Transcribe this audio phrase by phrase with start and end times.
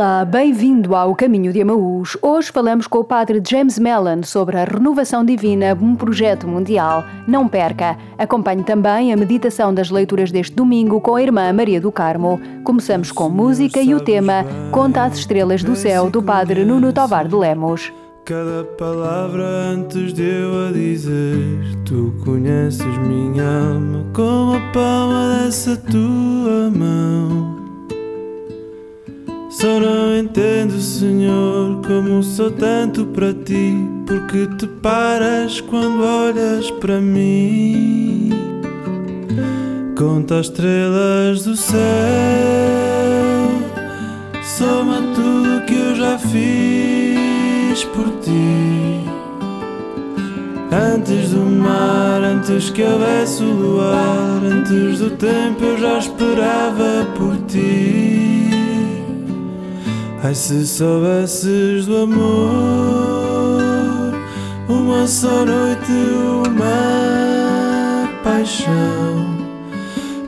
[0.00, 2.16] Olá, bem-vindo ao Caminho de Amaús.
[2.22, 7.04] Hoje falamos com o Padre James Mellon sobre a renovação divina, um projeto mundial.
[7.28, 7.98] Não perca!
[8.16, 12.40] Acompanhe também a meditação das leituras deste domingo com a irmã Maria do Carmo.
[12.64, 17.28] Começamos com música e o tema Conta as Estrelas do Céu, do Padre Nuno Tovar
[17.28, 17.92] de Lemos.
[18.24, 25.76] Cada palavra antes de eu a dizer, tu conheces minha alma como a palma dessa
[25.76, 27.59] tua mão.
[29.60, 36.98] Só não entendo, Senhor, como sou tanto para ti, porque te paras quando olhas para
[36.98, 38.30] mim.
[39.98, 41.78] Conta as estrelas do céu,
[44.42, 49.04] soma tudo que eu já fiz por ti.
[50.72, 57.36] Antes do mar, antes que houvesse o luar, antes do tempo eu já esperava por
[57.46, 58.59] ti.
[60.22, 63.62] Ai, se soubesses do amor,
[64.68, 65.90] uma só noite,
[66.46, 69.34] uma paixão.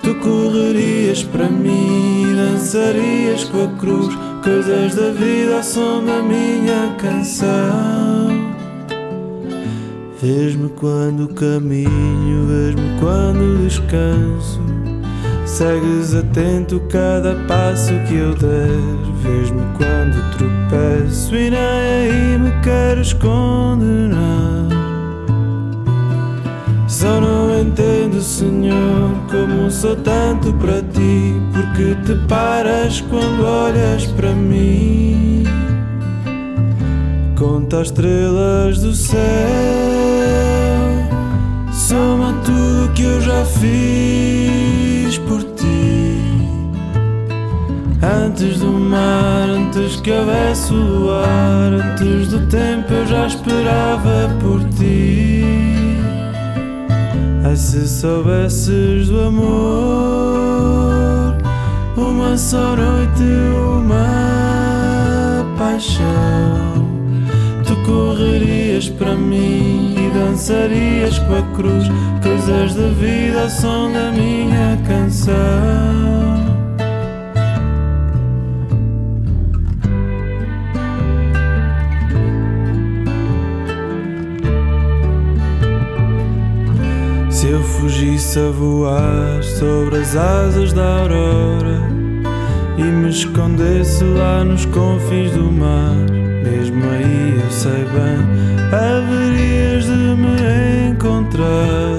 [0.03, 4.09] Tu correrias para mim, dançarias com a cruz,
[4.43, 8.31] coisas da vida ao som da minha canção.
[10.23, 14.82] Vês-me quando caminho, vês-me quando descanso.
[15.53, 18.71] Segues atento cada passo que eu der.
[19.23, 24.67] Vês-me quando tropeço e nem aí me queres condenar.
[26.89, 34.33] Só não entendo, Senhor, como sou tanto para ti, porque te paras quando olhas para
[34.33, 35.45] mim.
[37.39, 39.21] Conta as estrelas do céu,
[41.71, 45.52] soma tudo que eu já fiz por ti.
[48.05, 54.61] Antes do mar, antes que houvesse o luar, antes do tempo eu já esperava por
[54.71, 55.45] ti.
[57.45, 59.47] Ai, se soubesses do amor,
[61.97, 63.23] uma só noite,
[63.79, 66.85] uma paixão.
[67.65, 71.87] Tu correrias para mim e dançarias com a cruz,
[72.21, 76.42] coisas da vida, som da minha canção.
[88.37, 91.83] A voar sobre as asas da aurora
[92.79, 95.95] e me escondesse lá nos confins do mar,
[96.43, 98.19] mesmo aí eu sei bem,
[98.73, 101.99] haverias de me encontrar.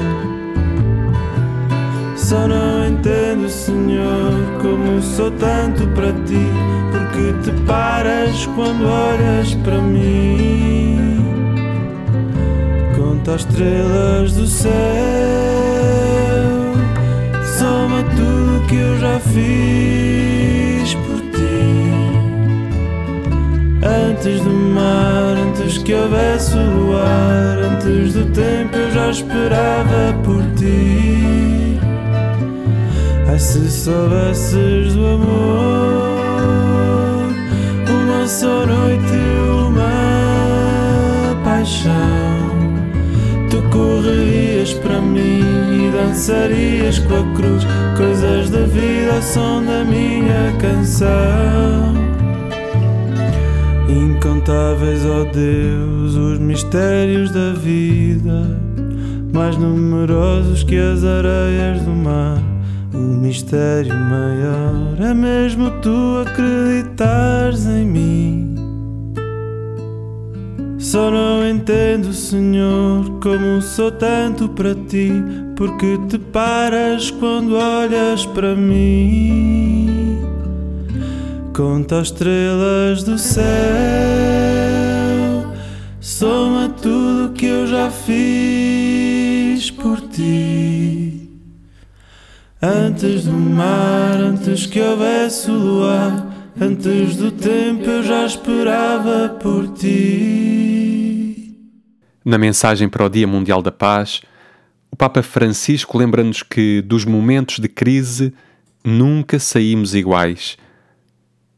[2.15, 6.47] Só não entendo, Senhor, como sou tanto para ti,
[6.91, 11.23] porque te paras quando olhas para mim.
[12.97, 14.71] Conta as estrelas do céu,
[19.13, 21.91] já fiz por ti.
[23.85, 30.41] Antes do mar, antes que houvesse o luar, antes do tempo eu já esperava por
[30.55, 31.79] ti.
[33.27, 36.13] Ai, se soubesses do amor,
[37.87, 39.13] uma só noite,
[39.67, 41.91] uma paixão.
[43.49, 45.62] Tu correrias para mim
[46.03, 47.63] dançarias com a cruz,
[47.95, 51.93] coisas da vida, som da minha canção.
[53.87, 58.59] Incontáveis, ó Deus, os mistérios da vida,
[59.33, 62.41] mais numerosos que as areias do mar.
[62.93, 68.42] O mistério maior é mesmo tu acreditares em mim.
[70.93, 75.11] Só não entendo, Senhor, como sou tanto para ti,
[75.55, 80.19] porque te paras quando olhas para mim.
[81.51, 83.43] Conta as estrelas do céu,
[85.99, 91.27] soma tudo que eu já fiz por ti.
[92.61, 99.69] Antes do mar, antes que houvesse o luar, antes do tempo eu já esperava por
[99.69, 100.72] ti.
[102.25, 104.21] Na mensagem para o Dia Mundial da Paz,
[104.89, 108.33] o Papa Francisco lembra-nos que dos momentos de crise
[108.81, 110.57] nunca saímos iguais.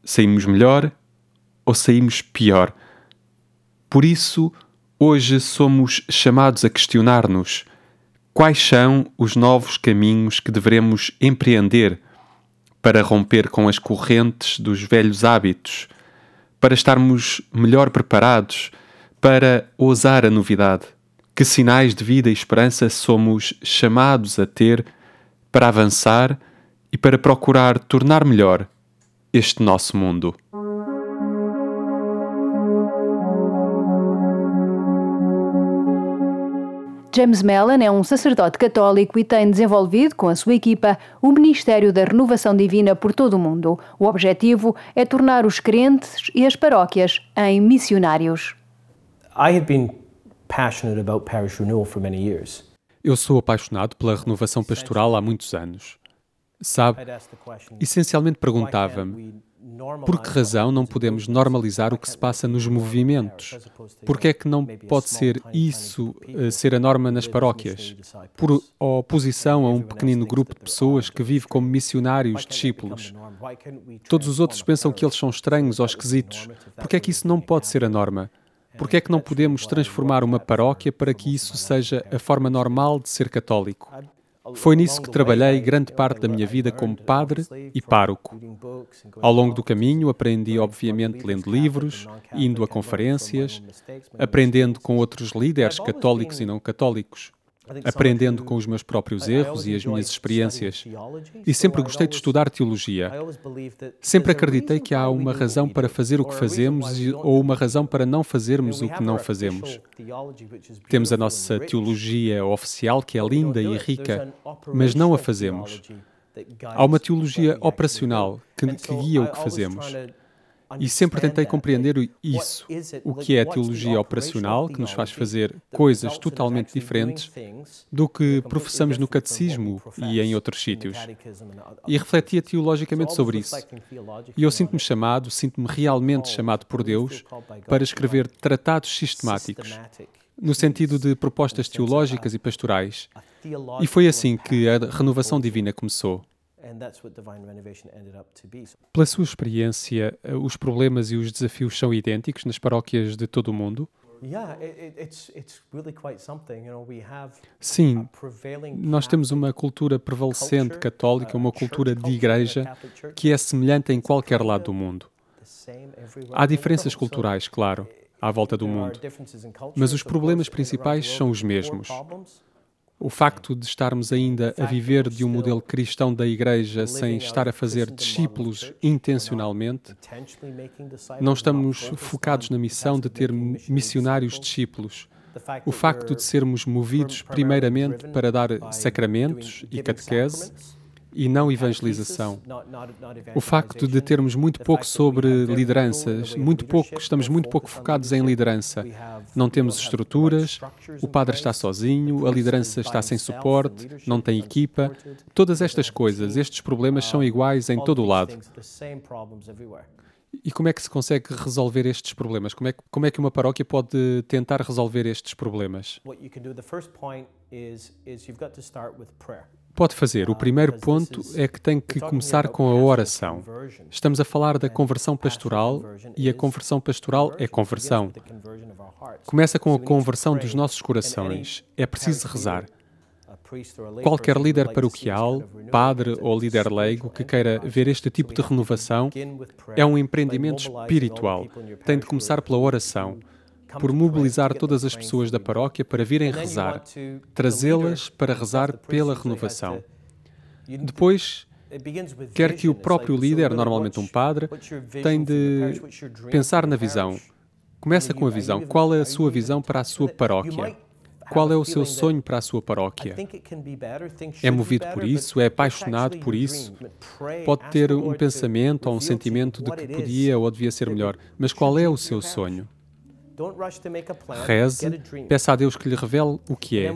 [0.02, 0.90] Saímos melhor
[1.64, 2.74] ou saímos pior.
[3.88, 4.52] Por isso,
[4.98, 7.64] hoje somos chamados a questionar-nos
[8.34, 12.00] quais são os novos caminhos que devemos empreender
[12.82, 15.86] para romper com as correntes dos velhos hábitos,
[16.60, 18.72] para estarmos melhor preparados,
[19.28, 20.86] para ousar a novidade?
[21.34, 24.86] Que sinais de vida e esperança somos chamados a ter
[25.50, 26.38] para avançar
[26.92, 28.68] e para procurar tornar melhor
[29.32, 30.32] este nosso mundo?
[37.12, 41.92] James Mellon é um sacerdote católico e tem desenvolvido com a sua equipa o Ministério
[41.92, 43.76] da Renovação Divina por todo o mundo.
[43.98, 48.54] O objetivo é tornar os crentes e as paróquias em missionários.
[49.38, 49.90] I had been
[50.48, 52.64] passionate about parish renewal for many years.
[53.04, 55.98] Eu sou apaixonado pela renovação pastoral há muitos anos.
[56.58, 57.02] Sabe,
[57.78, 59.34] essencialmente perguntava-me
[60.06, 63.58] por que razão não podemos normalizar o que se passa nos movimentos?
[64.06, 67.94] Por que é que não pode ser isso uh, ser a norma nas paróquias?
[68.36, 73.12] Por oposição a um pequenino grupo de pessoas que vive como missionários, discípulos.
[74.08, 76.48] Todos os outros pensam que eles são estranhos ou esquisitos.
[76.74, 78.30] Por que é que isso não pode ser a norma?
[78.78, 82.50] Por que é que não podemos transformar uma paróquia para que isso seja a forma
[82.50, 83.90] normal de ser católico?
[84.54, 87.44] Foi nisso que trabalhei grande parte da minha vida como padre
[87.74, 88.38] e pároco.
[89.20, 93.60] Ao longo do caminho, aprendi, obviamente, lendo livros, indo a conferências,
[94.16, 97.32] aprendendo com outros líderes católicos e não católicos
[97.84, 100.84] aprendendo com os meus próprios erros e as minhas experiências.
[101.46, 103.12] E sempre gostei de estudar teologia.
[104.00, 108.06] Sempre acreditei que há uma razão para fazer o que fazemos ou uma razão para
[108.06, 109.80] não fazermos o que não fazemos.
[110.88, 114.32] Temos a nossa teologia oficial, que é linda e rica,
[114.72, 115.82] mas não a fazemos.
[116.64, 119.86] Há uma teologia operacional que, que guia o que fazemos.
[120.80, 122.66] E sempre tentei compreender isso,
[123.04, 127.30] o que é a teologia operacional, que nos faz fazer coisas totalmente diferentes
[127.90, 130.96] do que professamos no catecismo e em outros sítios.
[131.86, 133.56] E refletia teologicamente sobre isso.
[134.36, 137.24] E eu sinto-me chamado, sinto-me realmente chamado por Deus
[137.66, 139.78] para escrever tratados sistemáticos,
[140.40, 143.08] no sentido de propostas teológicas e pastorais.
[143.80, 146.24] E foi assim que a renovação divina começou.
[148.92, 153.48] Pela sua experiência, eh, os problemas e os desafios são idênticos nas paróquias de todo
[153.48, 153.88] o mundo?
[157.60, 158.08] Sim,
[158.76, 162.76] nós temos uma cultura prevalecente católica, uma cultura de igreja
[163.14, 165.10] que é semelhante em qualquer lado do mundo.
[166.32, 167.86] Há diferenças culturais, claro,
[168.20, 168.98] à volta do mundo,
[169.76, 171.88] mas os problemas principais são os mesmos.
[172.98, 177.46] O facto de estarmos ainda a viver de um modelo cristão da Igreja sem estar
[177.46, 179.94] a fazer discípulos intencionalmente,
[181.20, 185.08] não estamos focados na missão de ter missionários discípulos.
[185.66, 190.50] O facto de sermos movidos primeiramente para dar sacramentos e catequese
[191.16, 192.38] e não evangelização.
[193.34, 198.24] O facto de termos muito pouco sobre lideranças, muito pouco, estamos muito pouco focados em
[198.24, 198.84] liderança.
[199.34, 200.60] Não temos estruturas,
[201.00, 204.92] o padre está sozinho, a liderança está sem suporte, não tem equipa.
[205.34, 208.38] Todas estas coisas, estes problemas são iguais em todo o lado.
[210.44, 212.52] E como é que se consegue resolver estes problemas?
[212.52, 215.98] Como é que, como é que uma paróquia pode tentar resolver estes problemas?
[219.76, 220.30] Pode fazer.
[220.30, 223.42] O primeiro ponto é que tem que começar com a oração.
[223.90, 225.84] Estamos a falar da conversão pastoral
[226.16, 228.10] e a conversão pastoral é conversão.
[229.26, 231.62] Começa com a conversão dos nossos corações.
[231.76, 232.64] É preciso rezar.
[234.02, 239.10] Qualquer líder paroquial, padre ou líder leigo que queira ver este tipo de renovação
[239.76, 241.46] é um empreendimento espiritual.
[241.84, 243.18] Tem de começar pela oração
[243.80, 246.82] por mobilizar todas as pessoas da paróquia para virem rezar,
[247.34, 249.82] trazê-las para rezar pela renovação.
[250.68, 251.46] Depois,
[252.34, 254.48] quer que o próprio líder, normalmente um padre,
[255.02, 255.80] tem de
[256.30, 257.18] pensar na visão.
[257.80, 258.66] Começa com a visão.
[258.66, 260.76] Qual é a sua visão para a sua paróquia?
[261.30, 263.16] Qual é o seu sonho para a sua paróquia?
[264.42, 265.40] É movido por isso?
[265.40, 266.74] É apaixonado por isso?
[267.44, 271.52] Pode ter um pensamento ou um sentimento de que podia ou devia ser melhor, mas
[271.52, 272.68] qual é o seu sonho?
[274.46, 274.90] Reze,
[275.28, 276.92] peça a Deus que lhe revele o que é.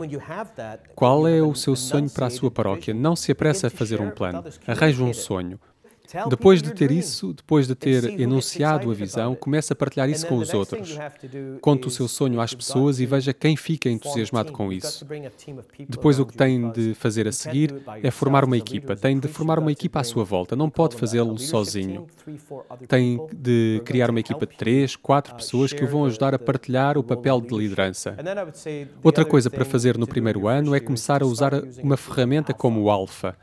[0.95, 2.93] Qual é o seu sonho para a sua paróquia?
[2.93, 4.43] Não se apresse a fazer um plano.
[4.67, 5.59] Arranje um sonho.
[6.29, 10.37] Depois de ter isso, depois de ter enunciado a visão, comece a partilhar isso com
[10.37, 10.97] os outros.
[11.61, 15.05] Conte o seu sonho às pessoas e veja quem fica entusiasmado com isso.
[15.87, 18.95] Depois, o que tem de fazer a seguir é formar uma equipa.
[18.95, 20.55] Tem de formar uma equipa à sua volta.
[20.55, 22.07] Não pode fazê-lo sozinho.
[22.87, 26.97] Tem de criar uma equipa de três, quatro pessoas que o vão ajudar a partilhar
[26.97, 28.15] o papel de liderança.
[29.03, 31.53] Outra coisa para fazer no primeiro ano é começar a usar
[31.83, 33.35] uma ferramenta como o Alpha.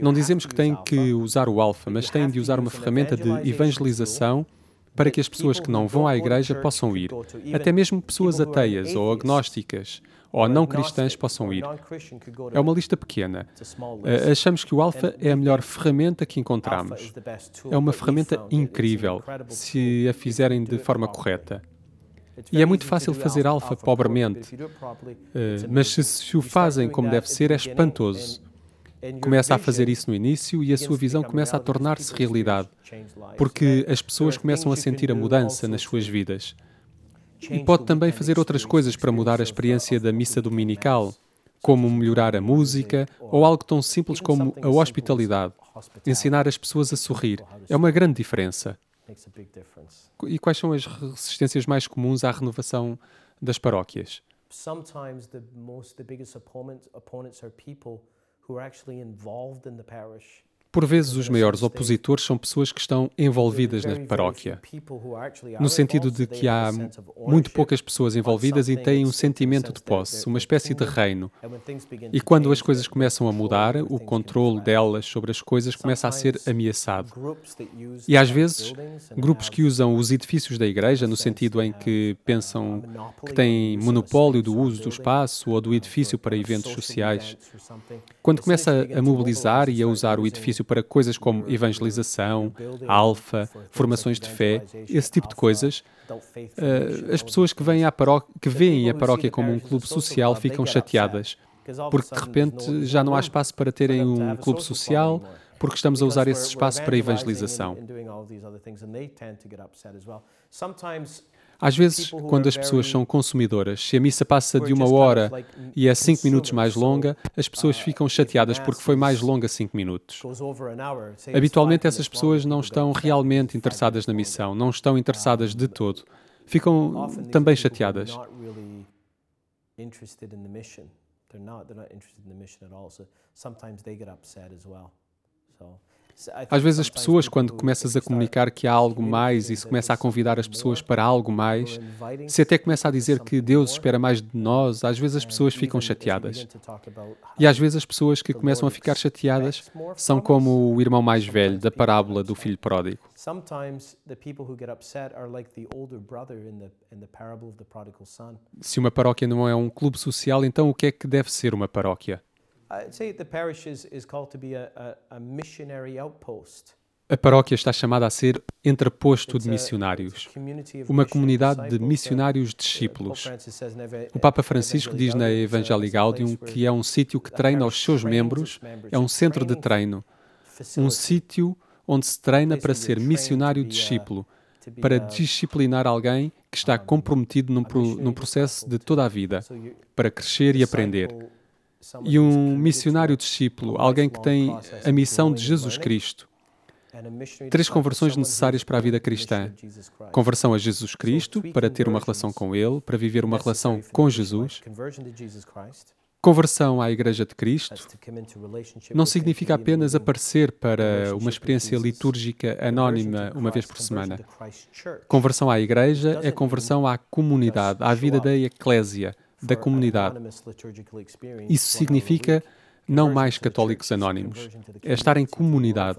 [0.00, 3.48] Não dizemos que tem que usar o Alpha, mas têm de usar uma ferramenta de
[3.48, 4.44] evangelização
[4.96, 7.10] para que as pessoas que não vão à igreja possam ir.
[7.52, 11.64] Até mesmo pessoas ateias ou agnósticas ou não cristãs possam ir.
[12.52, 13.46] É uma lista pequena.
[13.60, 17.12] Uh, achamos que o Alpha é a melhor ferramenta que encontramos.
[17.70, 21.62] É uma ferramenta incrível se a fizerem de forma correta.
[22.50, 24.68] E é muito fácil fazer alfa pobremente, uh,
[25.70, 28.42] mas se, se o fazem como deve ser, é espantoso.
[29.20, 32.68] Começa a fazer isso no início e a sua visão começa a tornar-se realidade,
[33.36, 36.56] porque as pessoas começam a sentir a mudança nas suas vidas.
[37.50, 41.14] E pode também fazer outras coisas para mudar a experiência da missa dominical,
[41.60, 45.52] como melhorar a música ou algo tão simples como a hospitalidade.
[46.06, 48.78] Ensinar as pessoas a sorrir é uma grande diferença.
[50.26, 52.98] E quais são as resistências mais comuns à renovação
[53.40, 54.22] das paróquias?
[54.48, 58.00] Sometimes the most the biggest opponents are people
[58.46, 60.43] who are actually involved in the parish
[60.74, 64.60] por vezes, os maiores opositores são pessoas que estão envolvidas na paróquia,
[65.60, 66.72] no sentido de que há
[67.16, 71.30] muito poucas pessoas envolvidas e têm um sentimento de posse, uma espécie de reino.
[72.12, 76.10] E quando as coisas começam a mudar, o controle delas sobre as coisas começa a
[76.10, 77.12] ser ameaçado.
[78.08, 78.72] E às vezes,
[79.16, 82.82] grupos que usam os edifícios da igreja, no sentido em que pensam
[83.24, 87.36] que têm monopólio do uso do espaço ou do edifício para eventos sociais,
[88.20, 92.52] quando começa a mobilizar e a usar o edifício para coisas como evangelização,
[92.86, 97.92] alfa, formações de fé, esse tipo de coisas, uh, as pessoas que, vêm à
[98.40, 101.36] que veem a paróquia como um clube social ficam chateadas,
[101.90, 105.22] porque de repente já não há espaço para terem um clube social,
[105.58, 107.76] porque estamos a usar esse espaço para evangelização.
[111.64, 115.30] Às vezes, quando as pessoas são consumidoras, se a missa passa de uma hora
[115.74, 119.74] e é cinco minutos mais longa, as pessoas ficam chateadas porque foi mais longa cinco
[119.74, 120.20] minutos.
[121.34, 126.04] Habitualmente, essas pessoas não estão realmente interessadas na missão, não estão interessadas de todo.
[126.44, 128.10] Ficam também chateadas.
[131.34, 132.90] They're not, they're not interested in the mission at all.
[132.90, 134.92] So sometimes they get upset as well.
[135.58, 135.80] So
[136.50, 139.92] às vezes as pessoas, quando começas a comunicar que há algo mais e se começa
[139.92, 141.80] a convidar as pessoas para algo mais,
[142.28, 145.54] se até começa a dizer que Deus espera mais de nós, às vezes as pessoas
[145.54, 146.46] ficam chateadas.
[147.38, 151.26] E às vezes as pessoas que começam a ficar chateadas são como o irmão mais
[151.26, 152.98] velho da parábola do filho pródigo.
[158.60, 161.54] Se uma paróquia não é um clube social, então o que é que deve ser
[161.54, 162.22] uma paróquia?
[167.06, 170.28] A paróquia está chamada a ser entreposto de missionários,
[170.88, 173.30] uma comunidade de missionários discípulos.
[174.14, 178.02] O Papa Francisco diz na Evangelii Gaudium que é um sítio que treina os seus
[178.02, 178.58] membros,
[178.90, 180.02] é um centro de treino,
[180.78, 184.26] um sítio onde se treina para ser missionário discípulo,
[184.80, 187.64] para disciplinar alguém que está comprometido num,
[188.00, 189.44] num processo de toda a vida,
[189.94, 191.14] para crescer e aprender
[192.04, 196.28] e um missionário discípulo, alguém que tem a missão de Jesus Cristo.
[197.50, 199.52] Três conversões necessárias para a vida cristã:
[200.12, 204.08] conversão a Jesus Cristo, para ter uma relação com Ele, para viver uma relação com
[204.08, 204.62] Jesus.
[206.24, 207.86] Conversão à Igreja de Cristo
[208.94, 214.18] não significa apenas aparecer para uma experiência litúrgica anónima uma vez por semana.
[215.06, 219.14] Conversão à Igreja é conversão à comunidade, à vida da Eclésia,
[219.44, 220.18] da comunidade.
[221.48, 222.42] Isso significa
[222.86, 224.48] não mais católicos anónimos,
[224.82, 225.98] é estar em comunidade.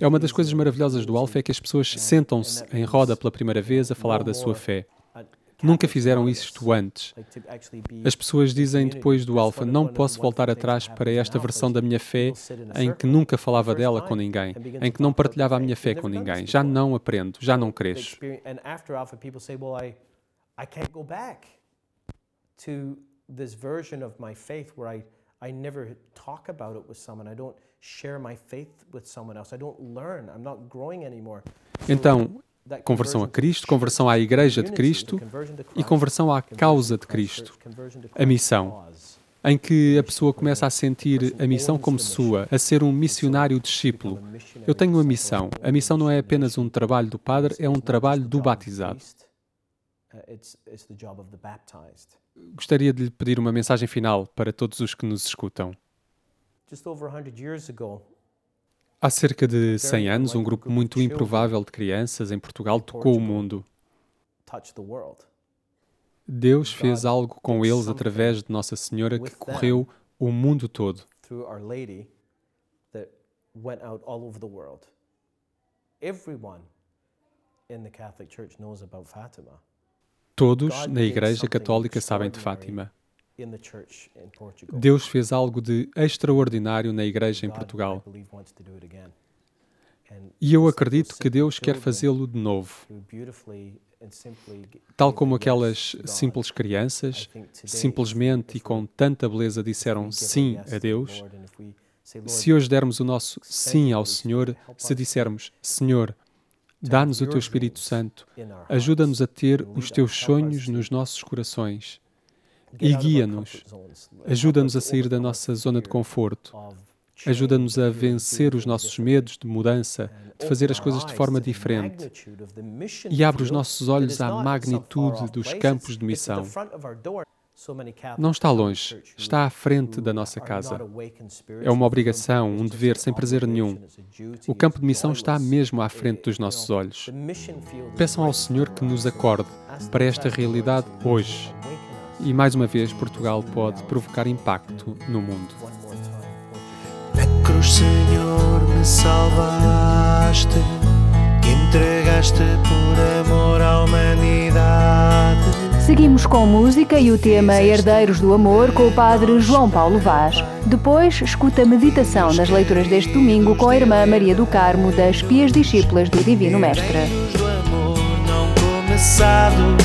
[0.00, 3.30] É uma das coisas maravilhosas do Alfa é que as pessoas sentam-se em roda pela
[3.30, 4.86] primeira vez a falar da sua fé.
[5.62, 7.14] Nunca fizeram isto antes.
[8.04, 12.00] As pessoas dizem depois do Alfa: Não posso voltar atrás para esta versão da minha
[12.00, 12.32] fé
[12.74, 16.08] em que nunca falava dela com ninguém, em que não partilhava a minha fé com
[16.08, 16.46] ninguém.
[16.46, 18.18] Já não aprendo, já não cresço
[22.58, 22.96] to
[23.28, 25.04] this version of my faith where I,
[25.40, 27.28] I never talk about it with someone.
[27.28, 29.52] I don't share my faith with someone else.
[29.52, 30.28] I don't learn.
[30.28, 31.42] I'm not growing anymore.
[31.88, 32.42] Então,
[32.84, 35.20] conversão a Cristo, conversão à Igreja de Cristo
[35.74, 37.58] e conversão à causa de Cristo,
[38.14, 38.86] a missão,
[39.44, 43.58] em que a pessoa começa a sentir a missão como sua, a ser um missionário
[43.58, 44.22] discípulo.
[44.66, 45.50] Eu tenho uma missão.
[45.60, 49.00] A missão não é apenas um trabalho do padre, é um trabalho do batizado.
[52.36, 55.76] Gostaria de lhe pedir uma mensagem final para todos os que nos escutam.
[59.00, 63.20] Há cerca de 100 anos, um grupo muito improvável de crianças em Portugal tocou o
[63.20, 63.64] mundo.
[66.26, 71.02] Deus fez algo com eles através de Nossa Senhora que correu o mundo todo.
[76.00, 76.62] Everyone
[77.68, 79.60] in the Catholic Church knows about Fatima.
[80.34, 82.92] Todos na Igreja Católica sabem de Fátima.
[84.72, 88.04] Deus fez algo de extraordinário na Igreja em Portugal.
[90.40, 92.86] E eu acredito que Deus quer fazê-lo de novo.
[94.96, 101.24] Tal como aquelas simples crianças, simplesmente e com tanta beleza disseram sim a Deus,
[102.26, 106.14] se hoje dermos o nosso sim ao Senhor, se dissermos, Senhor,
[106.82, 108.26] dá-nos o teu Espírito Santo,
[108.68, 112.00] ajuda-nos a ter os teus sonhos nos nossos corações.
[112.80, 113.64] e guia-nos,
[114.26, 116.56] ajuda-nos a sair da nossa zona de conforto,
[117.26, 122.10] ajuda-nos a vencer os nossos medos de mudança, de fazer as coisas de forma diferente.
[123.10, 126.44] E abre os nossos olhos à magnitude dos campos de missão.
[128.18, 130.80] Não está longe, está à frente da nossa casa.
[131.62, 133.78] É uma obrigação, um dever, sem prazer nenhum.
[134.48, 137.08] O campo de missão está mesmo à frente dos nossos olhos.
[137.96, 139.48] Peçam ao Senhor que nos acorde
[139.90, 141.54] para esta realidade hoje.
[142.20, 145.54] E mais uma vez, Portugal pode provocar impacto no mundo.
[147.14, 150.48] Na cruz, Senhor, me salvaste,
[151.42, 155.71] que entregaste por amor à humanidade.
[155.84, 160.36] Seguimos com música e o tema Herdeiros do Amor com o padre João Paulo Vaz.
[160.64, 165.22] Depois, escuta a meditação das leituras deste domingo com a irmã Maria do Carmo, das
[165.22, 166.86] Pias Discípulas do Divino Mestre.
[166.86, 167.98] Herdeiros do amor
[168.28, 169.76] não começado,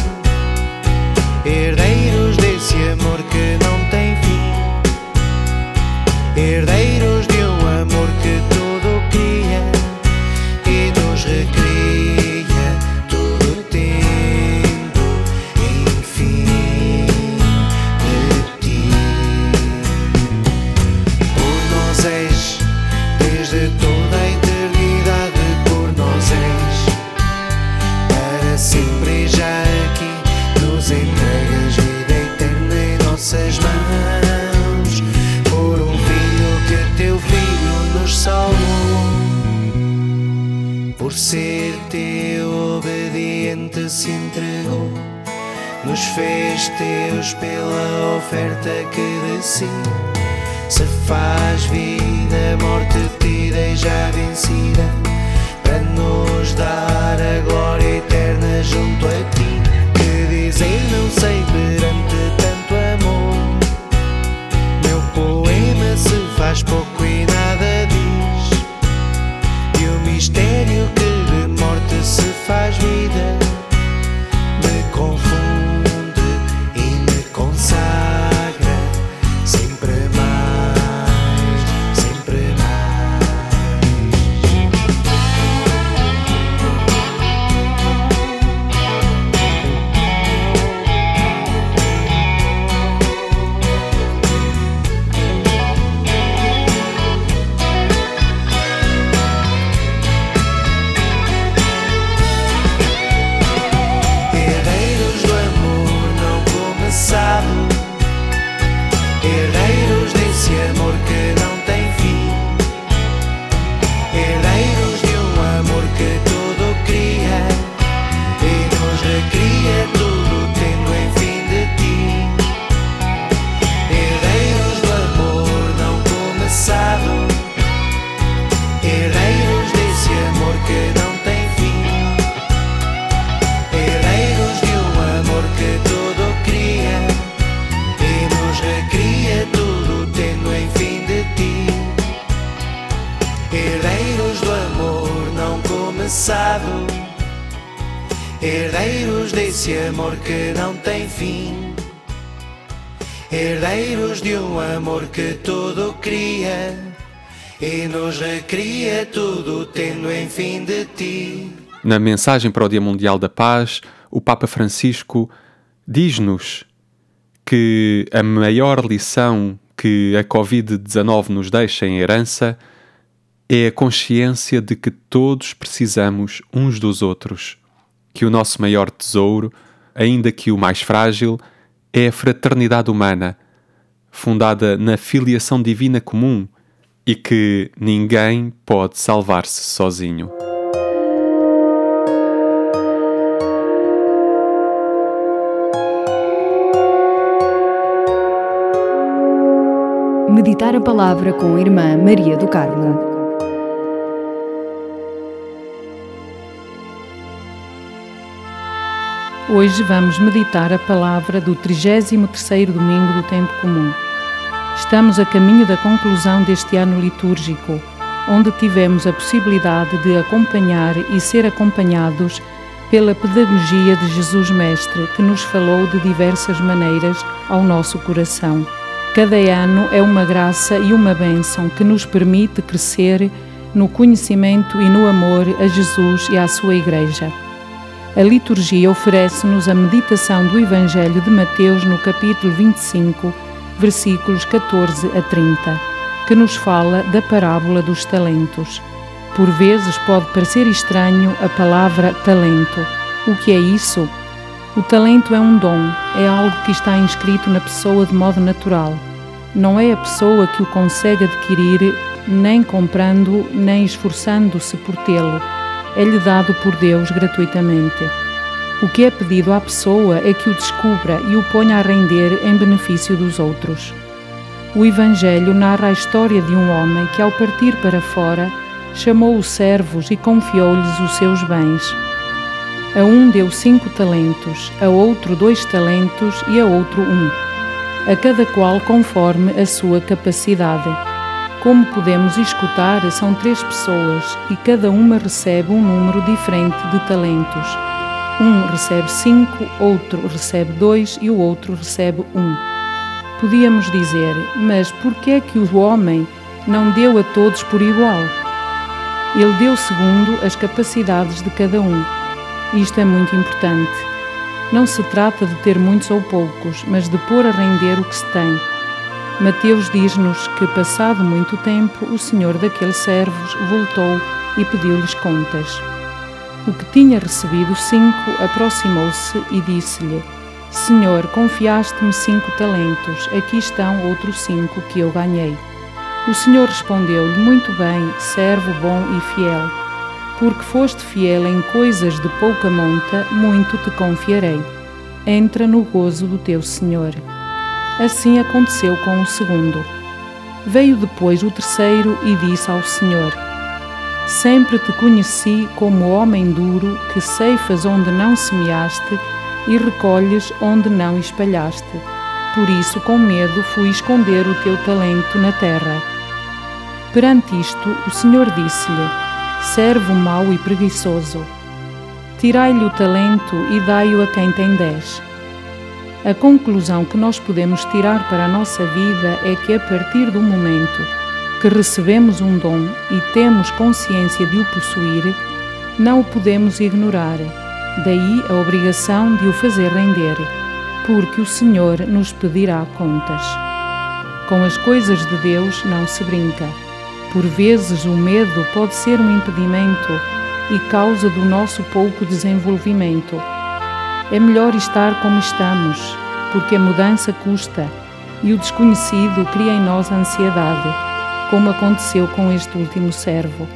[1.44, 4.40] herdeiros desse amor que não tem fim,
[6.40, 6.97] herdeiros
[155.18, 156.78] que tudo cria
[157.60, 161.52] e nos recria tudo tendo enfim de ti.
[161.84, 165.28] Na mensagem para o Dia Mundial da Paz, o Papa Francisco
[165.88, 166.66] diz-nos
[167.44, 172.56] que a maior lição que a Covid-19 nos deixa em herança
[173.50, 177.58] é a consciência de que todos precisamos uns dos outros,
[178.14, 179.52] que o nosso maior tesouro,
[179.96, 181.40] ainda que o mais frágil,
[181.92, 183.36] é a fraternidade humana,
[184.18, 186.48] fundada na filiação divina comum
[187.06, 190.32] e que ninguém pode salvar-se sozinho.
[200.30, 203.00] Meditar a palavra com a irmã Maria do Carmo.
[209.50, 214.07] Hoje vamos meditar a palavra do 33º domingo do tempo comum.
[214.78, 217.82] Estamos a caminho da conclusão deste ano litúrgico,
[218.30, 222.42] onde tivemos a possibilidade de acompanhar e ser acompanhados
[222.92, 227.18] pela pedagogia de Jesus Mestre, que nos falou de diversas maneiras
[227.50, 228.66] ao nosso coração.
[229.16, 233.32] Cada ano é uma graça e uma bênção que nos permite crescer
[233.74, 237.34] no conhecimento e no amor a Jesus e à sua Igreja.
[238.16, 243.34] A liturgia oferece-nos a meditação do Evangelho de Mateus no capítulo 25,
[243.80, 245.80] versículos 14 a 30,
[246.28, 248.82] que nos fala da parábola dos talentos.
[249.36, 252.86] Por vezes pode parecer estranho a palavra talento.
[253.28, 254.10] O que é isso?
[254.76, 258.98] O talento é um dom, é algo que está inscrito na pessoa de modo natural.
[259.56, 261.96] Não é a pessoa que o consegue adquirir,
[262.28, 265.42] nem comprando, nem esforçando-se por tê-lo
[265.98, 268.04] é-lhe dado por Deus gratuitamente.
[268.80, 272.46] O que é pedido à pessoa é que o descubra e o ponha a render
[272.46, 273.92] em benefício dos outros.
[274.76, 278.52] O Evangelho narra a história de um homem que, ao partir para fora,
[278.94, 281.82] chamou os servos e confiou-lhes os seus bens.
[282.96, 287.32] A um deu cinco talentos, a outro dois talentos e a outro um,
[288.12, 290.90] a cada qual conforme a sua capacidade.
[291.64, 297.97] Como podemos escutar, são três pessoas e cada uma recebe um número diferente de talentos.
[298.40, 302.56] Um recebe cinco, outro recebe dois e o outro recebe um.
[303.40, 306.28] Podíamos dizer, mas por que é que o homem
[306.68, 308.20] não deu a todos por igual?
[309.36, 312.04] Ele deu segundo as capacidades de cada um.
[312.74, 313.92] Isto é muito importante.
[314.72, 318.16] Não se trata de ter muitos ou poucos, mas de pôr a render o que
[318.16, 318.60] se tem
[319.40, 324.20] Mateus diz-nos que, passado muito tempo, o senhor daqueles servos voltou
[324.58, 325.80] e pediu-lhes contas.
[326.68, 330.22] O que tinha recebido cinco aproximou-se e disse-lhe:
[330.70, 335.58] Senhor, confiaste-me cinco talentos, aqui estão outros cinco que eu ganhei.
[336.28, 339.72] O senhor respondeu-lhe: Muito bem, servo bom e fiel.
[340.40, 344.62] Porque foste fiel em coisas de pouca monta, muito te confiarei.
[345.26, 347.16] Entra no gozo do teu senhor.
[347.98, 349.84] Assim aconteceu com o segundo.
[350.66, 353.47] Veio depois o terceiro e disse ao Senhor:
[354.28, 359.18] Sempre te conheci como homem duro que ceifas onde não semeaste
[359.70, 362.02] e recolhes onde não espalhaste.
[362.54, 366.02] Por isso, com medo, fui esconder o teu talento na terra.
[367.14, 369.10] Perante isto, o Senhor disse-lhe:
[369.74, 371.46] Servo mau e preguiçoso,
[372.38, 375.22] tirai-lhe o talento e dai-o a quem tem dez.
[376.26, 380.42] A conclusão que nós podemos tirar para a nossa vida é que a partir do
[380.42, 381.27] momento
[381.62, 385.36] que recebemos um dom e temos consciência de o possuir,
[385.98, 387.38] não o podemos ignorar.
[388.04, 390.38] Daí a obrigação de o fazer render,
[391.06, 393.42] porque o Senhor nos pedirá contas.
[394.48, 396.68] Com as coisas de Deus não se brinca.
[397.34, 400.14] Por vezes o medo pode ser um impedimento
[400.72, 403.36] e causa do nosso pouco desenvolvimento
[404.32, 406.18] é melhor estar como estamos,
[406.52, 407.88] porque a mudança custa
[408.44, 411.07] e o desconhecido cria em nós ansiedade,
[411.50, 413.68] como aconteceu com este último servo.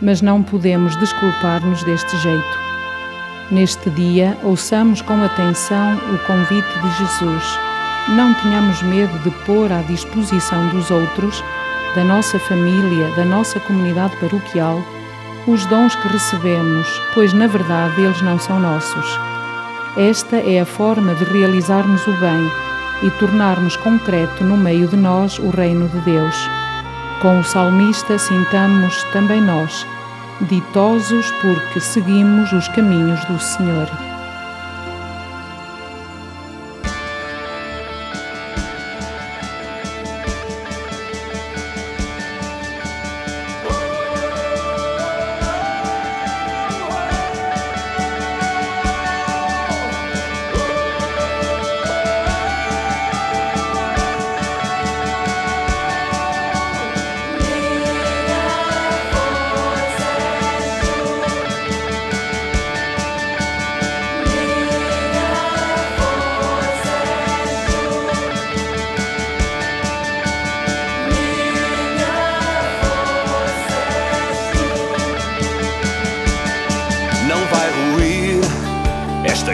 [0.00, 2.58] Mas não podemos desculpar-nos deste jeito.
[3.50, 7.58] Neste dia, ouçamos com atenção o convite de Jesus.
[8.08, 11.42] Não tenhamos medo de pôr à disposição dos outros,
[11.94, 14.82] da nossa família, da nossa comunidade paroquial,
[15.46, 19.30] os dons que recebemos, pois na verdade eles não são nossos
[19.96, 22.50] esta é a forma de realizarmos o bem
[23.02, 26.48] e tornarmos concreto no meio de nós o reino de Deus.
[27.20, 29.86] Com o salmista sintamos também nós,
[30.40, 34.09] ditosos porque seguimos os caminhos do Senhor.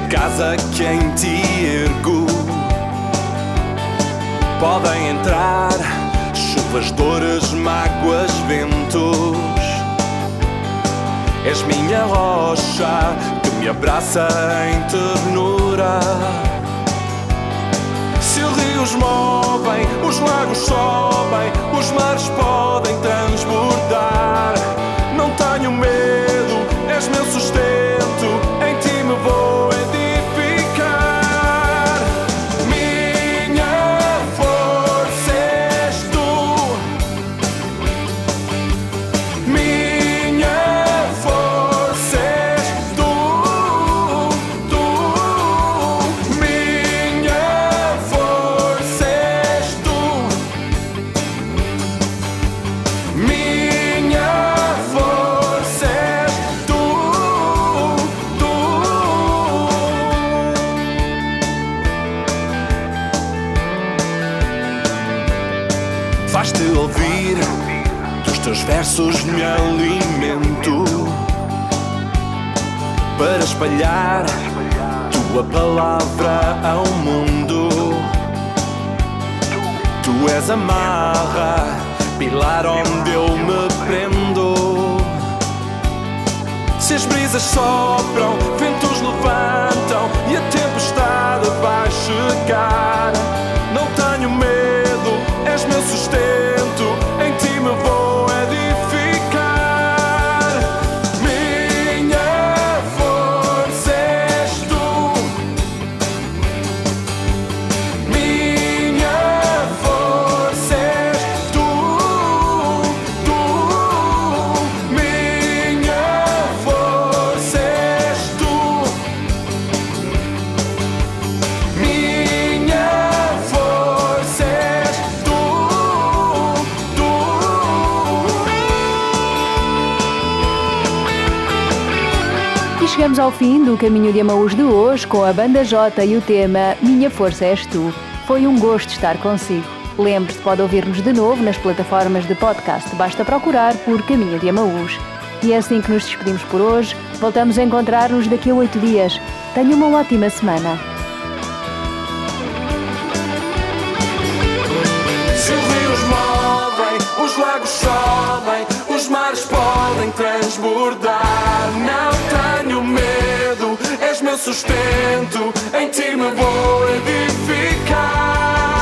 [0.02, 2.26] Casa que em ti ergo.
[4.60, 5.70] Podem entrar
[6.34, 9.36] chuvas, dores, mágoas, ventos.
[11.44, 14.28] És minha rocha que me abraça
[14.68, 16.00] em ternura.
[18.20, 24.54] Se os rios movem, os lagos sobem, os mares podem transbordar.
[25.16, 27.75] Não tenho medo, és meu sustento,
[69.04, 70.84] me alimento
[73.18, 74.24] para espalhar
[75.12, 77.68] tua palavra ao mundo.
[80.02, 81.66] Tu és a marra,
[82.18, 84.96] pilar onde eu me prendo.
[86.80, 93.12] Se as brisas sopram, ventos levantam e a tempestade vai chegar.
[93.74, 95.10] Não tenho medo,
[95.44, 98.05] és meu sustento, em ti me vou
[133.26, 136.76] ao fim do Caminho de Amaús de hoje com a Banda J e o tema
[136.80, 137.92] Minha Força És Tu.
[138.24, 139.66] Foi um gosto estar consigo.
[139.98, 142.94] Lembre-se, pode ouvir-nos de novo nas plataformas de podcast.
[142.94, 144.96] Basta procurar por Caminho de Amaús.
[145.42, 146.96] E é assim que nos despedimos por hoje.
[147.14, 149.20] Voltamos a encontrar-nos daqui a oito dias.
[149.54, 150.78] Tenha uma ótima semana.
[155.34, 161.72] Se os rios movem, os lagos sobem, os mares podem transbordar.
[161.74, 162.35] Não
[164.46, 168.75] sustento, em ti me vou edificar.